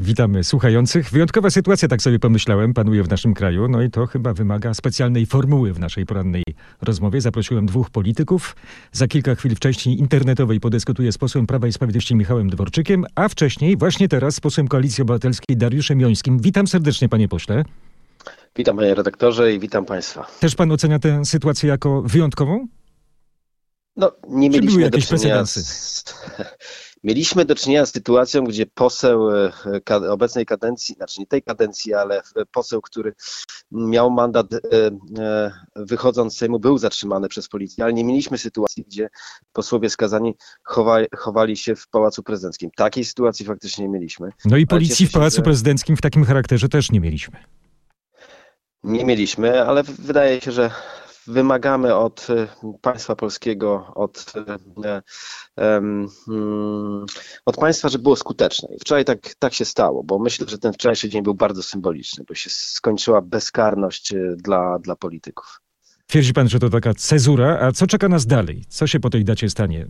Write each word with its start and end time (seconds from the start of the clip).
Witamy 0.00 0.44
słuchających. 0.44 1.10
Wyjątkowa 1.10 1.50
sytuacja, 1.50 1.88
tak 1.88 2.02
sobie 2.02 2.18
pomyślałem, 2.18 2.74
panuje 2.74 3.02
w 3.02 3.08
naszym 3.10 3.34
kraju. 3.34 3.68
No 3.68 3.82
i 3.82 3.90
to 3.90 4.06
chyba 4.06 4.34
wymaga 4.34 4.74
specjalnej 4.74 5.26
formuły 5.26 5.72
w 5.72 5.78
naszej 5.78 6.06
porannej 6.06 6.42
rozmowie. 6.82 7.20
Zaprosiłem 7.20 7.66
dwóch 7.66 7.90
polityków. 7.90 8.56
Za 8.92 9.08
kilka 9.08 9.34
chwil 9.34 9.54
w 9.54 9.58
części 9.58 9.98
internetowej 9.98 10.60
podyskutuję 10.60 11.12
z 11.12 11.18
posłem 11.18 11.46
Prawa 11.46 11.66
i 11.66 11.72
Sprawiedliwości 11.72 12.16
Michałem 12.16 12.50
Dworczykiem, 12.50 13.04
a 13.14 13.28
wcześniej, 13.28 13.76
właśnie 13.76 14.08
teraz, 14.08 14.34
z 14.34 14.40
posłem 14.40 14.68
Koalicji 14.68 15.02
Obywatelskiej 15.02 15.56
Dariuszem 15.56 16.00
Jońskim. 16.00 16.38
Witam 16.38 16.66
serdecznie, 16.66 17.08
panie 17.08 17.28
pośle. 17.28 17.64
Witam 18.56 18.76
panie 18.76 18.94
redaktorze 18.94 19.54
i 19.54 19.60
witam 19.60 19.84
państwa. 19.84 20.26
Też 20.40 20.54
pan 20.54 20.72
ocenia 20.72 20.98
tę 20.98 21.24
sytuację 21.24 21.68
jako 21.68 22.02
wyjątkową? 22.02 22.66
No, 23.96 24.12
nie 24.28 24.50
Czy 24.50 24.52
były 24.52 24.60
mieliśmy 24.60 24.80
do 24.80 24.84
jakieś 24.86 25.08
czynienia 25.08 25.46
z... 25.46 26.04
Mieliśmy 27.06 27.44
do 27.44 27.54
czynienia 27.54 27.86
z 27.86 27.92
sytuacją, 27.92 28.44
gdzie 28.44 28.66
poseł 28.66 29.30
e, 29.30 29.52
obecnej 30.10 30.46
kadencji, 30.46 30.94
znaczy 30.94 31.20
nie 31.20 31.26
tej 31.26 31.42
kadencji, 31.42 31.94
ale 31.94 32.22
poseł, 32.52 32.80
który 32.82 33.12
miał 33.70 34.10
mandat 34.10 34.46
e, 34.52 34.58
e, 35.18 35.52
wychodząc 35.76 36.34
z 36.34 36.38
Sejmu, 36.38 36.58
był 36.58 36.78
zatrzymany 36.78 37.28
przez 37.28 37.48
policję, 37.48 37.84
ale 37.84 37.92
nie 37.92 38.04
mieliśmy 38.04 38.38
sytuacji, 38.38 38.84
gdzie 38.84 39.08
posłowie 39.52 39.90
skazani 39.90 40.34
chowa, 40.62 40.98
chowali 41.16 41.56
się 41.56 41.76
w 41.76 41.88
Pałacu 41.88 42.22
Prezydenckim. 42.22 42.70
Takiej 42.76 43.04
sytuacji 43.04 43.46
faktycznie 43.46 43.84
nie 43.84 43.90
mieliśmy. 43.90 44.30
No 44.44 44.56
i 44.56 44.66
policji 44.66 45.06
w 45.06 45.12
Pałacu 45.12 45.36
że- 45.36 45.42
Prezydenckim 45.42 45.96
w 45.96 46.00
takim 46.00 46.24
charakterze 46.24 46.68
też 46.68 46.90
nie 46.90 47.00
mieliśmy. 47.00 47.38
Nie 48.84 49.04
mieliśmy, 49.04 49.62
ale 49.62 49.82
wydaje 49.82 50.40
się, 50.40 50.52
że 50.52 50.70
wymagamy 51.26 51.94
od 51.94 52.26
e, 52.30 52.46
państwa 52.80 53.16
polskiego, 53.16 53.92
od, 53.94 54.32
e, 54.84 55.02
em, 55.56 56.08
mm, 56.28 57.06
od 57.44 57.56
państwa, 57.56 57.88
żeby 57.88 58.02
było 58.02 58.16
skuteczne. 58.16 58.68
I 58.74 58.78
wczoraj 58.80 59.04
tak, 59.04 59.34
tak 59.38 59.54
się 59.54 59.64
stało, 59.64 60.04
bo 60.04 60.18
myślę, 60.18 60.46
że 60.48 60.58
ten 60.58 60.72
wczorajszy 60.72 61.08
dzień 61.08 61.22
był 61.22 61.34
bardzo 61.34 61.62
symboliczny, 61.62 62.24
bo 62.28 62.34
się 62.34 62.50
skończyła 62.50 63.20
bezkarność 63.20 64.14
dla, 64.36 64.78
dla 64.78 64.96
polityków. 64.96 65.60
Twierdzi 66.06 66.32
pan, 66.32 66.48
że 66.48 66.58
to 66.58 66.70
taka 66.70 66.94
cezura, 66.94 67.58
a 67.60 67.72
co 67.72 67.86
czeka 67.86 68.08
nas 68.08 68.26
dalej? 68.26 68.64
Co 68.68 68.86
się 68.86 69.00
po 69.00 69.10
tej 69.10 69.24
dacie 69.24 69.50
stanie? 69.50 69.86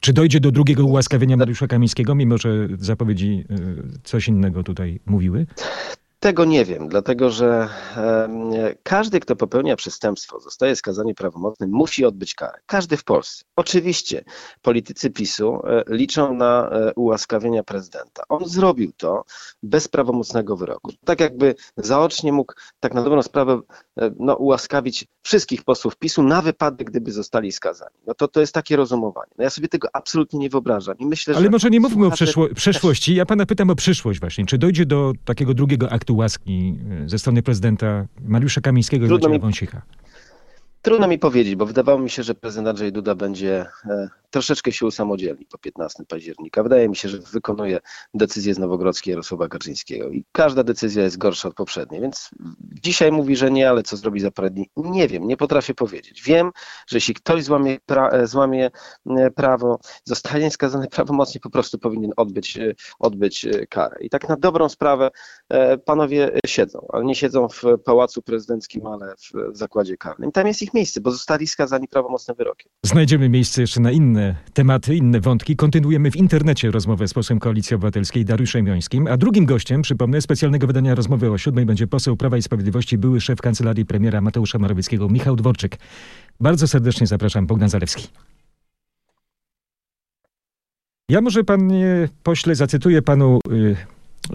Czy 0.00 0.12
dojdzie 0.12 0.40
do 0.40 0.50
drugiego 0.50 0.84
ułaskawienia 0.84 1.36
Mariusza 1.36 1.66
Kamińskiego, 1.66 2.14
mimo 2.14 2.38
że 2.38 2.68
zapowiedzi 2.78 3.44
y, 3.50 4.00
coś 4.04 4.28
innego 4.28 4.62
tutaj 4.62 5.00
mówiły? 5.06 5.46
Tego 6.22 6.44
nie 6.44 6.64
wiem, 6.64 6.88
dlatego 6.88 7.30
że 7.30 7.68
każdy, 8.82 9.20
kto 9.20 9.36
popełnia 9.36 9.76
przestępstwo, 9.76 10.40
zostaje 10.40 10.76
skazany 10.76 11.14
prawomocnym, 11.14 11.70
musi 11.70 12.04
odbyć 12.04 12.34
karę. 12.34 12.58
Każdy 12.66 12.96
w 12.96 13.04
Polsce. 13.04 13.44
Oczywiście 13.56 14.24
politycy 14.62 15.10
PiSu 15.10 15.60
e, 15.66 15.84
liczą 15.88 16.34
na 16.34 16.70
e, 16.70 16.92
ułaskawienia 16.94 17.62
prezydenta. 17.62 18.22
On 18.28 18.48
zrobił 18.48 18.92
to 18.96 19.24
bez 19.62 19.88
prawomocnego 19.88 20.56
wyroku. 20.56 20.92
Tak 21.04 21.20
jakby 21.20 21.54
zaocznie 21.76 22.32
mógł 22.32 22.52
tak 22.80 22.94
na 22.94 23.02
dobrą 23.02 23.22
sprawę 23.22 23.60
e, 23.98 24.10
no, 24.18 24.36
ułaskawić 24.36 25.06
wszystkich 25.22 25.64
posłów 25.64 25.96
PiSu 25.96 26.22
na 26.22 26.42
wypadek, 26.42 26.90
gdyby 26.90 27.12
zostali 27.12 27.52
skazani. 27.52 27.96
No 28.06 28.14
to, 28.14 28.28
to 28.28 28.40
jest 28.40 28.54
takie 28.54 28.76
rozumowanie. 28.76 29.30
No 29.38 29.44
ja 29.44 29.50
sobie 29.50 29.68
tego 29.68 29.88
absolutnie 29.92 30.38
nie 30.38 30.50
wyobrażam 30.50 30.98
i 30.98 31.06
myślę, 31.06 31.34
Ale 31.34 31.44
że 31.44 31.50
może 31.50 31.70
nie 31.70 31.80
mówmy 31.80 32.06
o 32.06 32.10
przeszło- 32.10 32.54
przeszłości. 32.54 33.14
Ja 33.14 33.26
pana 33.26 33.46
pytam 33.46 33.70
o 33.70 33.74
przyszłość 33.74 34.20
właśnie. 34.20 34.46
Czy 34.46 34.58
dojdzie 34.58 34.86
do 34.86 35.12
takiego 35.24 35.54
drugiego 35.54 35.92
aktu 35.92 36.11
łaski 36.12 36.78
y, 37.04 37.08
ze 37.08 37.18
strony 37.18 37.42
prezydenta 37.42 38.06
Mariusza 38.20 38.60
Kamińskiego 38.60 39.04
i 39.04 39.08
Trudno 39.08 39.28
Macieja 39.28 39.38
mi- 39.38 39.42
Wąsika? 39.42 39.82
Trudno 40.82 41.08
mi 41.08 41.18
powiedzieć, 41.18 41.56
bo 41.56 41.66
wydawało 41.66 41.98
mi 41.98 42.10
się, 42.10 42.22
że 42.22 42.34
prezydent 42.34 42.68
Andrzej 42.68 42.92
Duda 42.92 43.14
będzie 43.14 43.66
e, 43.90 44.08
troszeczkę 44.32 44.72
się 44.72 44.86
usamodzielni 44.86 45.46
po 45.46 45.58
15 45.58 46.04
października. 46.08 46.62
Wydaje 46.62 46.88
mi 46.88 46.96
się, 46.96 47.08
że 47.08 47.18
wykonuje 47.18 47.80
decyzję 48.14 48.54
z 48.54 48.58
Nowogrodzkiej 48.58 49.12
Jarosława 49.12 49.48
Kaczyńskiego 49.48 50.08
i 50.08 50.24
każda 50.32 50.64
decyzja 50.64 51.02
jest 51.02 51.18
gorsza 51.18 51.48
od 51.48 51.54
poprzedniej, 51.54 52.00
więc 52.00 52.30
dzisiaj 52.82 53.12
mówi, 53.12 53.36
że 53.36 53.50
nie, 53.50 53.70
ale 53.70 53.82
co 53.82 53.96
zrobi 53.96 54.20
za 54.20 54.30
parę 54.30 54.50
dni? 54.50 54.70
Nie 54.76 55.08
wiem, 55.08 55.26
nie 55.26 55.36
potrafię 55.36 55.74
powiedzieć. 55.74 56.22
Wiem, 56.22 56.50
że 56.86 56.96
jeśli 56.96 57.14
ktoś 57.14 57.44
złamie, 57.44 57.78
pra, 57.86 58.08
e, 58.08 58.26
złamie 58.26 58.70
e, 59.06 59.30
prawo, 59.30 59.78
zostanie 60.04 60.50
skazany 60.50 60.86
prawomocnie, 60.96 61.40
po 61.40 61.50
prostu 61.50 61.78
powinien 61.78 62.12
odbyć, 62.16 62.56
e, 62.56 62.74
odbyć 62.98 63.46
karę. 63.68 63.96
I 64.00 64.10
tak 64.10 64.28
na 64.28 64.36
dobrą 64.36 64.68
sprawę 64.68 65.10
panowie 65.84 66.30
siedzą, 66.46 66.86
ale 66.92 67.04
nie 67.04 67.14
siedzą 67.14 67.48
w 67.48 67.62
Pałacu 67.84 68.22
Prezydenckim, 68.22 68.86
ale 68.86 69.14
w 69.52 69.56
zakładzie 69.56 69.96
karnym. 69.96 70.32
Tam 70.32 70.46
jest 70.46 70.62
ich 70.62 70.74
miejsce, 70.74 71.00
bo 71.00 71.10
zostali 71.10 71.46
skazani 71.46 71.88
prawomocnym 71.88 72.36
wyrokiem. 72.36 72.72
Znajdziemy 72.84 73.28
miejsce 73.28 73.60
jeszcze 73.60 73.80
na 73.80 73.90
inne 73.90 74.21
tematy, 74.52 74.96
inne 74.96 75.20
wątki. 75.20 75.56
Kontynuujemy 75.56 76.10
w 76.10 76.16
internecie 76.16 76.70
rozmowę 76.70 77.08
z 77.08 77.14
posłem 77.14 77.38
Koalicji 77.38 77.74
Obywatelskiej 77.74 78.24
Dariuszem 78.24 78.66
Jońskim, 78.66 79.06
a 79.06 79.16
drugim 79.16 79.46
gościem, 79.46 79.82
przypomnę, 79.82 80.20
specjalnego 80.20 80.66
wydania 80.66 80.94
rozmowy 80.94 81.30
o 81.30 81.38
siódmej 81.38 81.66
będzie 81.66 81.86
poseł 81.86 82.16
Prawa 82.16 82.36
i 82.36 82.42
Sprawiedliwości, 82.42 82.98
były 82.98 83.20
szef 83.20 83.40
kancelarii 83.40 83.86
premiera 83.86 84.20
Mateusza 84.20 84.58
Morawieckiego, 84.58 85.08
Michał 85.08 85.36
Dworczyk. 85.36 85.78
Bardzo 86.40 86.68
serdecznie 86.68 87.06
zapraszam, 87.06 87.46
Bogdan 87.46 87.68
Zalewski. 87.68 88.08
Ja 91.08 91.20
może, 91.20 91.44
panie 91.44 92.08
pośle, 92.22 92.54
zacytuję 92.54 93.02
panu 93.02 93.40
y, 93.52 93.76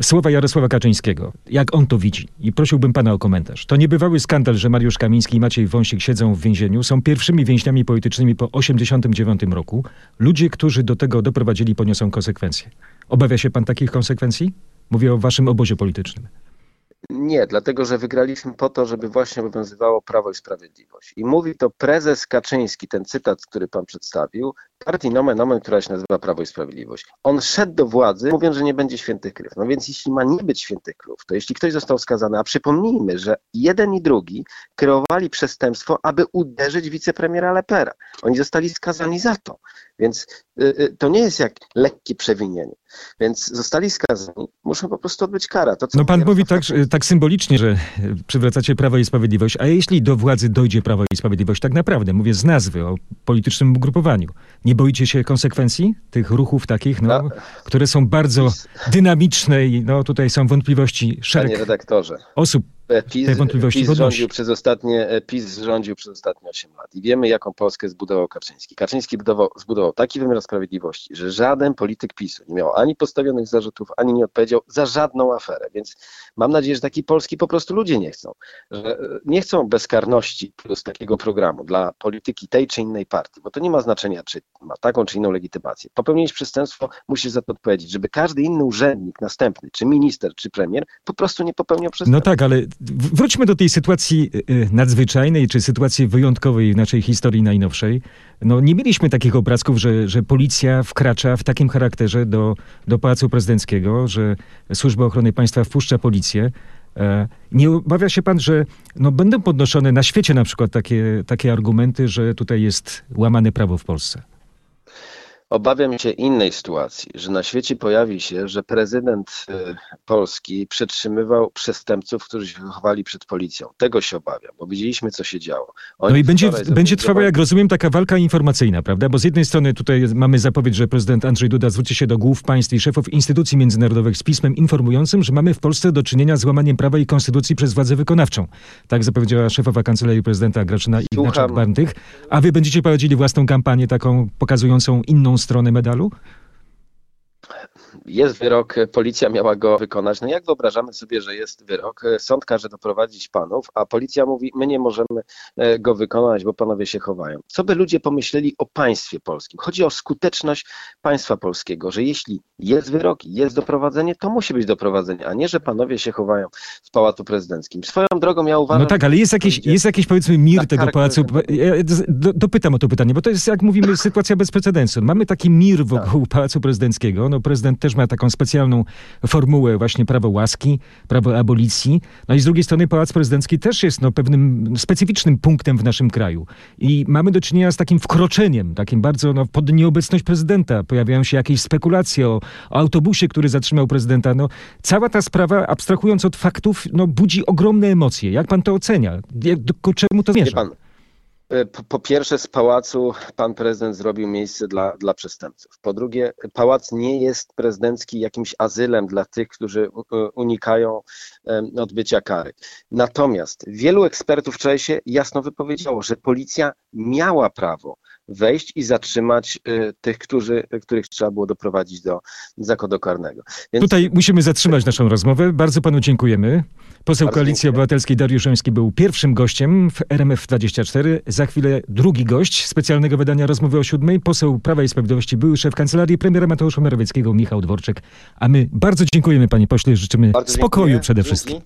słowa 0.01 0.31
Jarosława 0.31 0.67
Kaczyńskiego, 0.67 1.33
jak 1.49 1.75
on 1.75 1.87
to 1.87 1.97
widzi. 1.97 2.27
I 2.39 2.51
prosiłbym 2.51 2.93
pana 2.93 3.13
o 3.13 3.19
komentarz. 3.19 3.65
To 3.65 3.75
niebywały 3.75 4.19
skandal, 4.19 4.55
że 4.55 4.69
Mariusz 4.69 4.97
Kamiński 4.97 5.37
i 5.37 5.39
Maciej 5.39 5.67
Wąsik 5.67 6.01
siedzą 6.01 6.33
w 6.33 6.41
więzieniu. 6.41 6.83
Są 6.83 7.01
pierwszymi 7.01 7.45
więźniami 7.45 7.85
politycznymi 7.85 8.35
po 8.35 8.51
89 8.51 9.41
roku. 9.51 9.83
Ludzie, 10.19 10.49
którzy 10.49 10.83
do 10.83 10.95
tego 10.95 11.21
doprowadzili, 11.21 11.75
poniosą 11.75 12.11
konsekwencje. 12.11 12.69
Obawia 13.09 13.37
się 13.37 13.49
pan 13.49 13.65
takich 13.65 13.91
konsekwencji? 13.91 14.53
Mówię 14.89 15.13
o 15.13 15.17
waszym 15.17 15.47
obozie 15.47 15.75
politycznym. 15.75 16.27
Nie, 17.09 17.47
dlatego 17.47 17.85
że 17.85 17.97
wygraliśmy 17.97 18.53
po 18.53 18.69
to, 18.69 18.85
żeby 18.85 19.09
właśnie 19.09 19.43
obowiązywało 19.43 20.01
Prawo 20.01 20.31
i 20.31 20.35
Sprawiedliwość. 20.35 21.13
I 21.15 21.25
mówi 21.25 21.55
to 21.55 21.69
prezes 21.69 22.27
Kaczyński, 22.27 22.87
ten 22.87 23.05
cytat, 23.05 23.41
który 23.41 23.67
pan 23.67 23.85
przedstawił, 23.85 24.53
partii 24.85 25.09
nomen 25.09 25.41
omen, 25.41 25.59
która 25.59 25.81
się 25.81 25.93
nazywa 25.93 26.19
Prawo 26.19 26.41
i 26.41 26.45
Sprawiedliwość. 26.45 27.05
On 27.23 27.41
szedł 27.41 27.73
do 27.73 27.85
władzy, 27.85 28.29
mówiąc, 28.29 28.55
że 28.55 28.63
nie 28.63 28.73
będzie 28.73 28.97
świętych 28.97 29.33
kryw. 29.33 29.55
No 29.55 29.65
więc 29.65 29.87
jeśli 29.87 30.11
ma 30.11 30.23
nie 30.23 30.43
być 30.43 30.61
świętych 30.61 30.97
krów, 30.97 31.25
to 31.27 31.35
jeśli 31.35 31.55
ktoś 31.55 31.73
został 31.73 31.97
skazany, 31.97 32.39
a 32.39 32.43
przypomnijmy, 32.43 33.19
że 33.19 33.35
jeden 33.53 33.93
i 33.93 34.01
drugi 34.01 34.45
kreowali 34.75 35.29
przestępstwo, 35.29 35.99
aby 36.03 36.25
uderzyć 36.31 36.89
wicepremiera 36.89 37.53
Lepera. 37.53 37.91
Oni 38.21 38.37
zostali 38.37 38.69
skazani 38.69 39.19
za 39.19 39.35
to. 39.35 39.59
Więc 39.99 40.27
y, 40.61 40.63
y, 40.63 40.95
to 40.99 41.09
nie 41.09 41.19
jest 41.19 41.39
jak 41.39 41.53
lekkie 41.75 42.15
przewinienie. 42.15 42.75
Więc 43.19 43.47
zostali 43.47 43.89
skazani, 43.89 44.47
muszą 44.63 44.89
po 44.89 44.97
prostu 44.97 45.25
odbyć 45.25 45.47
karę. 45.47 45.75
No 45.93 46.05
pan 46.05 46.25
mówi 46.25 46.45
tak, 46.45 46.61
tak 46.89 47.05
symbolicznie, 47.05 47.57
że 47.57 47.77
przywracacie 48.27 48.75
Prawo 48.75 48.97
i 48.97 49.05
Sprawiedliwość, 49.05 49.57
a 49.59 49.65
jeśli 49.65 50.01
do 50.01 50.15
władzy 50.15 50.49
dojdzie 50.49 50.81
Prawo 50.81 51.03
i 51.11 51.17
Sprawiedliwość, 51.17 51.61
tak 51.61 51.73
naprawdę, 51.73 52.13
mówię 52.13 52.33
z 52.33 52.43
nazwy, 52.43 52.85
o 52.85 52.95
politycznym 53.25 53.75
ugrupowaniu, 53.77 54.29
nie 54.65 54.75
boicie 54.75 55.07
się 55.07 55.23
konsekwencji 55.23 55.95
tych 56.11 56.31
ruchów 56.31 56.67
takich, 56.67 57.01
no, 57.01 57.07
No. 57.23 57.29
które 57.63 57.87
są 57.87 58.07
bardzo 58.07 58.53
dynamiczne 58.91 59.67
i 59.67 59.81
no, 59.81 60.03
tutaj 60.03 60.29
są 60.29 60.47
wątpliwości. 60.47 61.07
Panie 61.09 61.23
Szereg 61.23 61.59
redaktorze, 61.59 62.17
osób 62.35 62.63
PiS, 63.11 63.27
Te 63.27 63.35
wątpliwości 63.35 63.79
PiS, 63.79 63.87
podnosi. 63.87 64.01
rządził 64.01 64.27
przez 64.27 64.49
ostatnie, 64.49 65.07
e, 65.07 65.21
PiS 65.21 65.57
rządził 65.57 65.95
przez 65.95 66.11
ostatnie 66.11 66.49
8 66.49 66.75
lat 66.77 66.95
i 66.95 67.01
wiemy, 67.01 67.27
jaką 67.27 67.53
Polskę 67.53 67.89
zbudował 67.89 68.27
Kaczyński. 68.27 68.75
Kaczyński 68.75 69.17
budował, 69.17 69.49
zbudował 69.57 69.93
taki 69.93 70.19
wymiar 70.19 70.41
sprawiedliwości, 70.41 71.15
że 71.15 71.31
żaden 71.31 71.73
polityk 71.73 72.13
PiSu 72.13 72.43
nie 72.47 72.55
miał 72.55 72.75
ani 72.75 72.95
postawionych 72.95 73.47
zarzutów, 73.47 73.89
ani 73.97 74.13
nie 74.13 74.25
odpowiedział 74.25 74.61
za 74.67 74.85
żadną 74.85 75.35
aferę. 75.35 75.67
Więc 75.73 75.95
mam 76.35 76.51
nadzieję, 76.51 76.75
że 76.75 76.81
taki 76.81 77.03
Polski 77.03 77.37
po 77.37 77.47
prostu 77.47 77.75
ludzie 77.75 77.99
nie 77.99 78.11
chcą. 78.11 78.31
Że 78.71 78.99
e, 78.99 79.19
nie 79.25 79.41
chcą 79.41 79.67
bezkarności 79.67 80.53
plus 80.55 80.83
takiego 80.83 81.17
programu 81.17 81.63
dla 81.63 81.93
polityki 81.93 82.47
tej 82.47 82.67
czy 82.67 82.81
innej 82.81 83.05
partii, 83.05 83.41
bo 83.41 83.51
to 83.51 83.59
nie 83.59 83.69
ma 83.69 83.81
znaczenia, 83.81 84.23
czy 84.23 84.41
ma 84.61 84.75
taką 84.81 85.05
czy 85.05 85.17
inną 85.17 85.31
legitymację. 85.31 85.89
Popełniłeś 85.93 86.33
przestępstwo, 86.33 86.89
musisz 87.07 87.31
za 87.31 87.41
to 87.41 87.53
odpowiedzieć, 87.53 87.91
żeby 87.91 88.09
każdy 88.09 88.41
inny 88.41 88.63
urzędnik 88.63 89.21
następny, 89.21 89.69
czy 89.71 89.85
minister, 89.85 90.35
czy 90.35 90.49
premier, 90.49 90.83
po 91.03 91.13
prostu 91.13 91.43
nie 91.43 91.53
popełniał 91.53 91.91
przestępstwa. 91.91 92.17
No 92.17 92.35
tak, 92.35 92.41
ale 92.41 92.61
wróćmy 93.13 93.45
do 93.45 93.55
tej 93.55 93.69
sytuacji 93.69 94.31
y, 94.35 94.53
y, 94.53 94.69
nadzwyczajnej, 94.71 95.47
czy 95.47 95.61
sytuacji 95.61 96.07
wyjątkowej 96.07 96.73
w 96.73 96.75
naszej 96.75 97.01
historii 97.01 97.43
najnowszej. 97.43 98.01
No 98.41 98.59
nie 98.59 98.75
mieliśmy 98.75 99.09
takich 99.09 99.35
obrazków, 99.35 99.77
że, 99.77 100.07
że 100.07 100.23
policja 100.23 100.83
wkracza 100.83 101.37
w 101.37 101.43
takim 101.43 101.69
charakterze 101.69 102.25
do, 102.25 102.55
do 102.87 102.99
Pałacu 102.99 103.29
Prezydenckiego, 103.29 104.07
że 104.07 104.35
Służba 104.73 105.05
Ochrony 105.05 105.33
Państwa 105.33 105.63
wpuszcza 105.63 105.97
policję. 105.97 106.51
E, 106.97 107.27
Nie 107.51 107.71
obawia 107.71 108.09
się 108.09 108.21
pan, 108.21 108.39
że 108.39 108.65
no, 108.95 109.11
będą 109.11 109.41
podnoszone 109.41 109.91
na 109.91 110.03
świecie 110.03 110.33
na 110.33 110.43
przykład 110.43 110.71
takie, 110.71 111.23
takie 111.27 111.53
argumenty, 111.53 112.07
że 112.07 112.35
tutaj 112.35 112.61
jest 112.61 113.05
łamane 113.15 113.51
prawo 113.51 113.77
w 113.77 113.85
Polsce? 113.85 114.21
Obawiam 115.49 115.99
się 115.99 116.09
innej 116.09 116.51
sytuacji, 116.51 117.11
że 117.15 117.31
na 117.31 117.43
świecie 117.43 117.75
pojawi 117.75 118.21
się, 118.21 118.47
że 118.47 118.63
prezydent 118.63 119.45
y, 119.49 119.75
Polski 120.05 120.67
przetrzymywał 120.67 121.51
przestępców, 121.51 122.23
którzy 122.23 122.47
się 122.47 122.59
chowali 122.59 123.03
przed 123.03 123.25
policją. 123.25 123.67
Tego 123.77 124.01
się 124.01 124.17
obawiam, 124.17 124.51
bo 124.59 124.67
widzieliśmy, 124.67 125.11
co 125.11 125.23
się 125.23 125.39
działo. 125.39 125.73
Oni 125.99 126.13
No 126.13 126.19
i 126.19 126.23
będzie, 126.23 126.51
będzie 126.71 126.95
trwała, 126.95 127.23
jak 127.23 127.37
rozumiem, 127.37 127.67
taka 127.67 127.89
walka 127.89 128.17
informacyjna, 128.17 128.83
prawda? 128.83 129.09
Bo 129.09 129.17
z 129.17 129.23
jednej 129.23 129.45
strony 129.45 129.73
tutaj 129.73 130.05
mamy 130.15 130.39
zapowiedź, 130.39 130.75
że 130.75 130.87
prezydent 130.87 131.25
Andrzej 131.25 131.49
Duda 131.49 131.69
zwróci 131.69 131.95
się 131.95 132.07
do 132.07 132.17
głów 132.17 132.43
państw 132.43 132.73
i 132.73 132.79
szefów 132.79 133.13
instytucji 133.13 133.57
międzynarodowych 133.57 134.17
z 134.17 134.23
pismem 134.23 134.55
informującym, 134.55 135.23
że 135.23 135.33
mamy 135.33 135.53
w 135.53 135.59
Polsce 135.59 135.91
do 135.91 136.03
czynienia 136.03 136.37
z 136.37 136.45
łamaniem 136.45 136.77
prawa 136.77 136.97
i 136.97 137.05
konstytucji 137.05 137.55
przez 137.55 137.73
władzę 137.73 137.95
wykonawczą. 137.95 138.47
Tak 138.87 139.03
zapowiedziała 139.03 139.49
szefowa 139.49 139.83
kancelarii 139.83 140.23
prezydenta 140.23 140.65
Grażyna 140.65 140.99
Słucham. 141.13 141.31
Ignaczak-Bardych. 141.31 141.91
A 142.29 142.41
wy 142.41 142.51
będziecie 142.51 142.81
prowadzili 142.81 143.15
własną 143.15 143.45
kampanię 143.45 143.87
taką 143.87 144.29
pokazującą 144.37 145.01
inną 145.01 145.36
stronę 145.37 145.71
medalu? 145.71 146.11
Jest 148.05 148.37
wyrok, 148.37 148.75
policja 148.91 149.29
miała 149.29 149.55
go 149.55 149.77
wykonać. 149.77 150.21
No 150.21 150.27
jak 150.27 150.45
wyobrażamy 150.45 150.93
sobie, 150.93 151.21
że 151.21 151.35
jest 151.35 151.65
wyrok, 151.65 152.01
sąd 152.19 152.45
każe 152.45 152.69
doprowadzić 152.69 153.27
panów, 153.27 153.67
a 153.73 153.85
policja 153.85 154.25
mówi, 154.25 154.51
my 154.55 154.67
nie 154.67 154.79
możemy 154.79 155.21
e, 155.57 155.79
go 155.79 155.95
wykonać, 155.95 156.43
bo 156.43 156.53
panowie 156.53 156.85
się 156.85 156.99
chowają. 156.99 157.39
Co 157.47 157.63
by 157.63 157.75
ludzie 157.75 157.99
pomyśleli 157.99 158.55
o 158.57 158.65
państwie 158.65 159.19
polskim? 159.19 159.59
Chodzi 159.61 159.83
o 159.83 159.89
skuteczność 159.89 160.65
państwa 161.01 161.37
polskiego, 161.37 161.91
że 161.91 162.03
jeśli 162.03 162.41
jest 162.59 162.91
wyrok, 162.91 163.25
jest 163.25 163.55
doprowadzenie, 163.55 164.15
to 164.15 164.29
musi 164.29 164.53
być 164.53 164.65
doprowadzenie, 164.65 165.27
a 165.27 165.33
nie, 165.33 165.47
że 165.47 165.59
panowie 165.59 165.99
się 165.99 166.11
chowają 166.11 166.47
w 166.83 166.91
Pałacu 166.91 167.23
Prezydenckim. 167.23 167.83
Swoją 167.83 168.07
drogą 168.19 168.45
ja 168.45 168.59
uważam... 168.59 168.81
No 168.81 168.87
tak, 168.87 169.03
ale 169.03 169.15
jest 169.17 169.33
jakiś, 169.33 169.65
jest 169.65 169.85
jakiś 169.85 170.07
powiedzmy 170.07 170.37
mir 170.37 170.67
tego 170.67 170.87
pałacu. 170.87 171.21
Ja 171.49 171.73
do- 172.07 172.33
dopytam 172.33 172.75
o 172.75 172.79
to 172.79 172.87
pytanie, 172.87 173.13
bo 173.13 173.21
to 173.21 173.29
jest, 173.29 173.47
jak 173.47 173.61
mówimy, 173.61 173.97
sytuacja 173.97 174.35
bez 174.35 174.51
precedensu. 174.51 175.01
Mamy 175.01 175.25
taki 175.25 175.49
mir 175.49 175.85
wokół 175.85 176.21
Tak. 176.21 176.29
pałacu 176.29 176.61
prezydenckiego. 176.61 177.29
No, 177.29 177.39
prezydent 177.39 177.76
też 177.79 177.95
ma 177.95 178.07
taką 178.07 178.29
specjalną 178.29 178.85
formułę, 179.27 179.77
właśnie 179.77 180.05
prawo 180.05 180.29
łaski, 180.29 180.79
prawo 181.07 181.37
abolicji. 181.37 182.01
No 182.27 182.35
i 182.35 182.39
z 182.39 182.43
drugiej 182.43 182.63
strony 182.63 182.87
pałac 182.87 183.13
prezydencki 183.13 183.59
też 183.59 183.83
jest 183.83 184.01
no, 184.01 184.11
pewnym 184.11 184.73
specyficznym 184.77 185.37
punktem 185.37 185.77
w 185.77 185.83
naszym 185.83 186.09
kraju. 186.09 186.47
I 186.77 187.05
mamy 187.07 187.31
do 187.31 187.41
czynienia 187.41 187.71
z 187.71 187.77
takim 187.77 187.99
wkroczeniem, 187.99 188.75
takim 188.75 189.01
bardzo 189.01 189.33
no, 189.33 189.45
pod 189.45 189.73
nieobecność 189.73 190.23
prezydenta. 190.23 190.83
Pojawiają 190.83 191.23
się 191.23 191.37
jakieś 191.37 191.61
spekulacje 191.61 192.27
o, 192.27 192.39
o 192.69 192.75
autobusie, 192.75 193.27
który 193.27 193.49
zatrzymał 193.49 193.87
prezydenta. 193.87 194.33
No, 194.33 194.49
cała 194.81 195.09
ta 195.09 195.21
sprawa, 195.21 195.67
abstrahując 195.67 196.25
od 196.25 196.35
faktów, 196.35 196.87
no, 196.93 197.07
budzi 197.07 197.45
ogromne 197.45 197.87
emocje. 197.87 198.31
Jak 198.31 198.47
pan 198.47 198.61
to 198.61 198.73
ocenia? 198.73 199.19
Czemu 199.95 200.23
to 200.23 200.33
zmierza? 200.33 200.86
E, 201.49 201.65
po, 201.65 201.83
po 201.83 201.99
pierwsze 201.99 202.37
z 202.37 202.47
pałacu 202.47 203.13
pan 203.35 203.53
prezydent 203.53 203.95
zrobił 203.95 204.27
miejsce 204.27 204.67
dla, 204.67 204.97
dla 204.97 205.13
przestępców. 205.13 205.71
Po 205.81 205.93
drugie, 205.93 206.33
pałac 206.53 206.91
nie 206.91 207.21
jest 207.21 207.53
prezydencki 207.53 208.19
jakimś 208.19 208.55
azylem 208.57 209.07
dla 209.07 209.25
tych, 209.25 209.47
którzy 209.47 209.89
unikają 210.35 211.01
odbycia 211.77 212.21
kary. 212.21 212.53
Natomiast 212.91 213.63
wielu 213.67 214.03
ekspertów 214.03 214.55
wczoraj 214.55 214.79
się 214.79 214.99
jasno 215.05 215.41
wypowiedziało, 215.41 216.01
że 216.01 216.15
policja 216.15 216.71
miała 216.93 217.49
prawo 217.49 217.97
wejść 218.27 218.71
i 218.75 218.83
zatrzymać 218.83 219.59
e, 219.65 219.93
tych, 220.01 220.17
którzy, 220.17 220.63
których 220.81 221.07
trzeba 221.07 221.31
było 221.31 221.45
doprowadzić 221.45 222.01
do 222.01 222.19
zakładu 222.57 222.99
karnego. 222.99 223.41
Więc 223.73 223.83
Tutaj 223.85 224.09
musimy 224.13 224.41
zatrzymać 224.41 224.85
naszą 224.85 225.09
rozmowę. 225.09 225.53
Bardzo 225.53 225.81
panu 225.81 225.99
dziękujemy. 225.99 226.63
Poseł 227.03 227.27
Bardzo 227.27 227.35
Koalicji 227.35 227.61
dziękuję. 227.61 227.69
Obywatelskiej 227.69 228.17
Dariusz 228.17 228.45
Joński 228.45 228.71
był 228.71 228.91
pierwszym 228.91 229.33
gościem 229.33 229.89
w 229.89 229.99
RMF24. 229.99 231.19
Za 231.27 231.45
chwilę 231.45 231.81
drugi 231.87 232.25
gość 232.25 232.67
specjalnego 232.67 233.17
wydania 233.17 233.47
rozmowy 233.47 233.79
o 233.79 233.83
siódmej. 233.83 234.19
Poseł 234.19 234.59
Prawa 234.59 234.83
i 234.83 234.87
Sprawiedliwości, 234.87 235.37
były 235.37 235.57
szef 235.57 235.75
kancelarii 235.75 236.17
premiera 236.17 236.47
Mateusza 236.47 236.81
Morawieckiego, 236.81 237.33
Michał 237.33 237.61
Dworczyk. 237.61 238.01
A 238.35 238.47
my 238.47 238.69
bardzo 238.71 239.05
dziękujemy 239.13 239.47
panie 239.47 239.67
pośle, 239.67 239.95
życzymy 239.95 240.31
bardzo 240.31 240.53
spokoju 240.53 240.85
dziękuję. 240.85 241.01
przede 241.01 241.23
wszystkim. 241.23 241.59